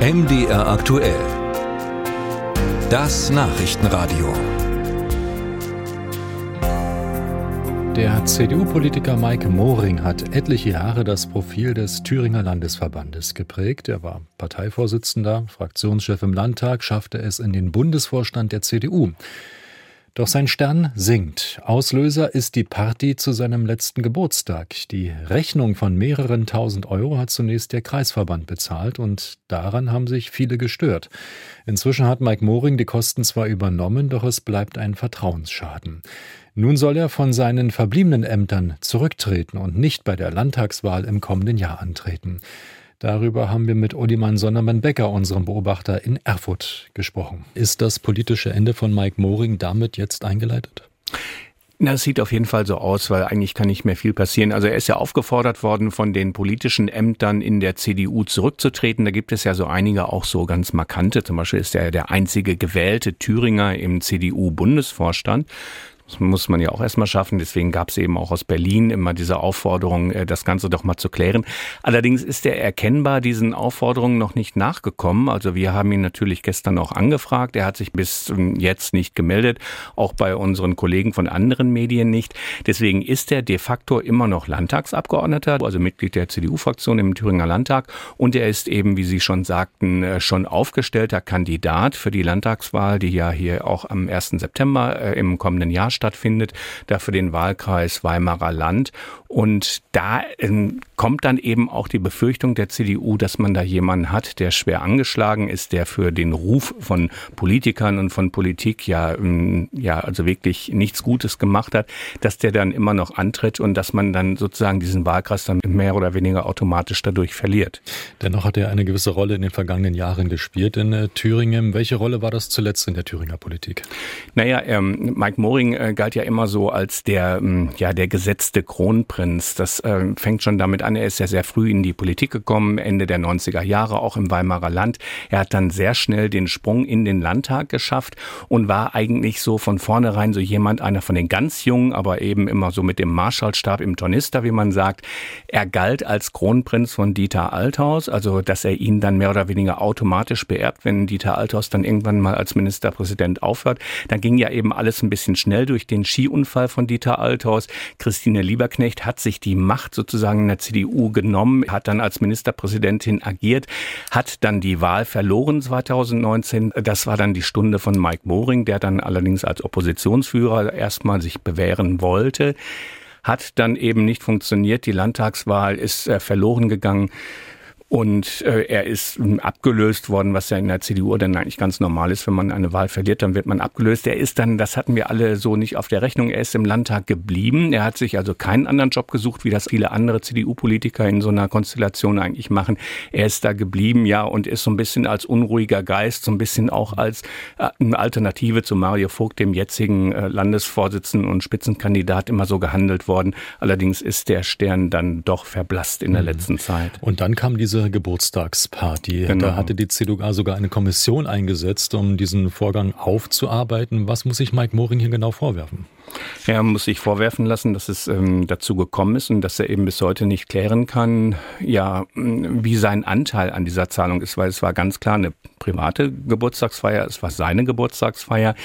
[0.00, 1.20] MDR aktuell.
[2.88, 4.32] Das Nachrichtenradio.
[7.94, 13.90] Der CDU-Politiker Mike Moring hat etliche Jahre das Profil des Thüringer Landesverbandes geprägt.
[13.90, 19.12] Er war Parteivorsitzender, Fraktionschef im Landtag, schaffte es in den Bundesvorstand der CDU.
[20.14, 21.60] Doch sein Stern sinkt.
[21.64, 24.74] Auslöser ist die Party zu seinem letzten Geburtstag.
[24.90, 30.32] Die Rechnung von mehreren tausend Euro hat zunächst der Kreisverband bezahlt und daran haben sich
[30.32, 31.10] viele gestört.
[31.64, 36.02] Inzwischen hat Mike Moring die Kosten zwar übernommen, doch es bleibt ein Vertrauensschaden.
[36.56, 41.56] Nun soll er von seinen verbliebenen Ämtern zurücktreten und nicht bei der Landtagswahl im kommenden
[41.56, 42.40] Jahr antreten.
[43.00, 47.46] Darüber haben wir mit Olimann Sondermann-Becker, unserem Beobachter in Erfurt, gesprochen.
[47.54, 50.86] Ist das politische Ende von Mike Moring damit jetzt eingeleitet?
[51.78, 54.52] Na, es sieht auf jeden Fall so aus, weil eigentlich kann nicht mehr viel passieren.
[54.52, 59.06] Also er ist ja aufgefordert worden, von den politischen Ämtern in der CDU zurückzutreten.
[59.06, 61.24] Da gibt es ja so einige auch so ganz markante.
[61.24, 65.48] Zum Beispiel ist er der einzige gewählte Thüringer im CDU-Bundesvorstand.
[66.10, 67.38] Das muss man ja auch erstmal schaffen.
[67.38, 70.96] Deswegen gab es eben auch aus Berlin immer diese Aufforderung, äh, das Ganze doch mal
[70.96, 71.44] zu klären.
[71.82, 75.28] Allerdings ist er erkennbar diesen Aufforderungen noch nicht nachgekommen.
[75.28, 77.54] Also wir haben ihn natürlich gestern auch angefragt.
[77.54, 79.58] Er hat sich bis jetzt nicht gemeldet,
[79.94, 82.34] auch bei unseren Kollegen von anderen Medien nicht.
[82.66, 87.86] Deswegen ist er de facto immer noch Landtagsabgeordneter, also Mitglied der CDU-Fraktion im Thüringer Landtag.
[88.16, 92.98] Und er ist eben, wie Sie schon sagten, äh, schon aufgestellter Kandidat für die Landtagswahl,
[92.98, 94.40] die ja hier auch am 1.
[94.40, 96.54] September äh, im kommenden Jahr stattfindet,
[96.86, 98.92] da für den Wahlkreis Weimarer Land.
[99.28, 104.10] Und da ähm, kommt dann eben auch die Befürchtung der CDU, dass man da jemanden
[104.10, 109.14] hat, der schwer angeschlagen ist, der für den Ruf von Politikern und von Politik ja,
[109.14, 111.86] ähm, ja, also wirklich nichts Gutes gemacht hat,
[112.22, 115.94] dass der dann immer noch antritt und dass man dann sozusagen diesen Wahlkreis dann mehr
[115.94, 117.82] oder weniger automatisch dadurch verliert.
[118.22, 121.72] Dennoch hat er eine gewisse Rolle in den vergangenen Jahren gespielt in äh, Thüringen.
[121.72, 123.82] Welche Rolle war das zuletzt in der Thüringer Politik?
[124.34, 128.62] Naja, ähm, Mike Moring äh, galt ja immer so als der, ähm, ja, der gesetzte
[128.62, 129.54] Kronprinz.
[129.54, 132.78] Das äh, fängt schon damit an, er ist ja sehr früh in die Politik gekommen,
[132.78, 134.98] Ende der 90er Jahre, auch im Weimarer Land.
[135.28, 138.16] Er hat dann sehr schnell den Sprung in den Landtag geschafft
[138.48, 142.48] und war eigentlich so von vornherein so jemand, einer von den ganz Jungen, aber eben
[142.48, 145.06] immer so mit dem Marschallstab im Tornister, wie man sagt.
[145.48, 149.80] Er galt als Kronprinz von Dieter Althaus, also dass er ihn dann mehr oder weniger
[149.80, 153.78] automatisch beerbt, wenn Dieter Althaus dann irgendwann mal als Ministerpräsident aufhört.
[154.08, 157.66] Dann ging ja eben alles ein bisschen schnell durch den Skiunfall von Dieter Althaus.
[157.98, 163.22] Christine Lieberknecht hat sich die Macht sozusagen in der CDU genommen, hat dann als Ministerpräsidentin
[163.22, 163.66] agiert,
[164.10, 166.72] hat dann die Wahl verloren 2019.
[166.82, 171.40] Das war dann die Stunde von Mike Moring, der dann allerdings als Oppositionsführer erstmal sich
[171.40, 172.54] bewähren wollte
[173.22, 174.86] hat dann eben nicht funktioniert.
[174.86, 177.10] Die Landtagswahl ist äh, verloren gegangen.
[177.90, 181.80] Und äh, er ist ähm, abgelöst worden, was ja in der CDU dann eigentlich ganz
[181.80, 182.24] normal ist.
[182.24, 184.06] Wenn man eine Wahl verliert, dann wird man abgelöst.
[184.06, 186.64] Er ist dann, das hatten wir alle so nicht auf der Rechnung, er ist im
[186.64, 187.72] Landtag geblieben.
[187.72, 191.30] Er hat sich also keinen anderen Job gesucht, wie das viele andere CDU-Politiker in so
[191.30, 192.78] einer Konstellation eigentlich machen.
[193.10, 196.38] Er ist da geblieben, ja, und ist so ein bisschen als unruhiger Geist, so ein
[196.38, 197.22] bisschen auch als
[197.58, 203.08] äh, eine Alternative zu Mario Vogt, dem jetzigen äh, Landesvorsitzenden und Spitzenkandidat, immer so gehandelt
[203.08, 203.34] worden.
[203.58, 206.28] Allerdings ist der Stern dann doch verblasst in der mhm.
[206.28, 206.92] letzten Zeit.
[207.00, 209.26] Und dann kam diese diese Geburtstagsparty.
[209.26, 209.46] Genau.
[209.46, 214.06] Da hatte die CDU sogar eine Kommission eingesetzt, um diesen Vorgang aufzuarbeiten.
[214.06, 215.86] Was muss sich Mike Moring hier genau vorwerfen?
[216.46, 219.84] Er muss sich vorwerfen lassen, dass es ähm, dazu gekommen ist und dass er eben
[219.84, 224.60] bis heute nicht klären kann, ja, wie sein Anteil an dieser Zahlung ist, weil es
[224.60, 228.56] war ganz klar eine private Geburtstagsfeier, es war seine Geburtstagsfeier.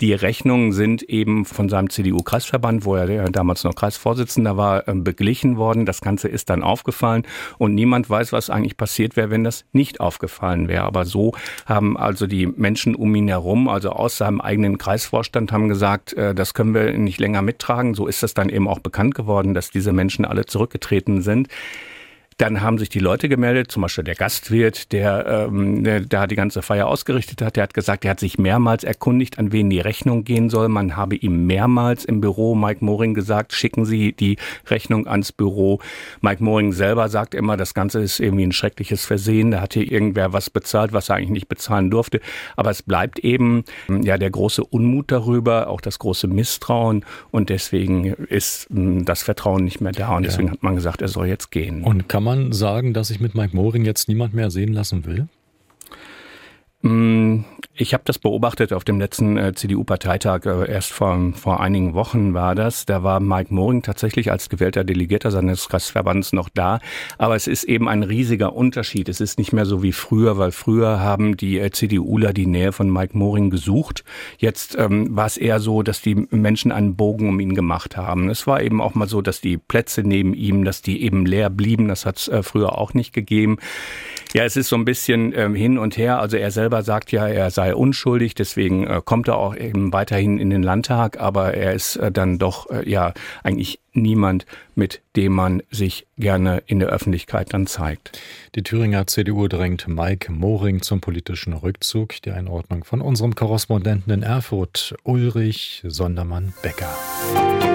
[0.00, 5.58] Die Rechnungen sind eben von seinem CDU-Kreisverband, wo er damals noch Kreisvorsitzender war, ähm, beglichen
[5.58, 5.86] worden.
[5.86, 7.24] Das Ganze ist dann aufgefallen
[7.58, 10.84] und niemand weiß, was eigentlich passiert wäre, wenn das nicht aufgefallen wäre.
[10.84, 11.32] Aber so
[11.66, 16.34] haben also die Menschen um ihn herum, also aus seinem eigenen Kreisvorstand, haben gesagt, äh,
[16.34, 17.94] das können wir nicht länger mittragen.
[17.94, 21.48] So ist es dann eben auch bekannt geworden, dass diese Menschen alle zurückgetreten sind.
[22.40, 26.36] Dann haben sich die Leute gemeldet, zum Beispiel der Gastwirt, der, ähm, der da die
[26.36, 27.56] ganze Feier ausgerichtet hat.
[27.56, 30.70] Der hat gesagt, er hat sich mehrmals erkundigt, an wen die Rechnung gehen soll.
[30.70, 34.38] Man habe ihm mehrmals im Büro Mike Moring gesagt, schicken Sie die
[34.68, 35.80] Rechnung ans Büro.
[36.22, 39.50] Mike Moring selber sagt immer, das Ganze ist irgendwie ein schreckliches Versehen.
[39.50, 42.22] Da hat hier irgendwer was bezahlt, was er eigentlich nicht bezahlen durfte.
[42.56, 43.64] Aber es bleibt eben
[44.02, 47.04] ja der große Unmut darüber, auch das große Misstrauen.
[47.32, 50.16] Und deswegen ist hm, das Vertrauen nicht mehr da.
[50.16, 50.54] Und deswegen ja.
[50.54, 51.84] hat man gesagt, er soll jetzt gehen.
[51.84, 55.04] Und kann man man sagen, dass sich mit Mike Moring jetzt niemand mehr sehen lassen
[55.04, 55.26] will?
[56.82, 57.44] Mm,
[57.74, 62.32] ich habe das beobachtet auf dem letzten äh, CDU-Parteitag, äh, erst vor, vor einigen Wochen
[62.32, 62.86] war das.
[62.86, 66.80] Da war Mike Moring tatsächlich als gewählter Delegierter seines Kreisverbands noch da.
[67.18, 69.10] Aber es ist eben ein riesiger Unterschied.
[69.10, 72.72] Es ist nicht mehr so wie früher, weil früher haben die äh, CDUler die Nähe
[72.72, 74.02] von Mike Moring gesucht.
[74.38, 78.30] Jetzt ähm, war es eher so, dass die Menschen einen Bogen um ihn gemacht haben.
[78.30, 81.50] Es war eben auch mal so, dass die Plätze neben ihm, dass die eben leer
[81.50, 81.88] blieben.
[81.88, 83.58] Das hat es früher auch nicht gegeben.
[84.32, 86.20] Ja, es ist so ein bisschen ähm, hin und her.
[86.20, 90.38] Also er selber sagt ja, er sei unschuldig, deswegen äh, kommt er auch eben weiterhin
[90.38, 93.12] in den Landtag, aber er ist äh, dann doch äh, ja
[93.42, 94.46] eigentlich niemand,
[94.76, 98.20] mit dem man sich gerne in der Öffentlichkeit dann zeigt.
[98.54, 102.22] Die Thüringer CDU drängt Mike Moring zum politischen Rückzug.
[102.22, 107.69] Die Einordnung von unserem Korrespondenten in Erfurt, Ulrich Sondermann-Becker.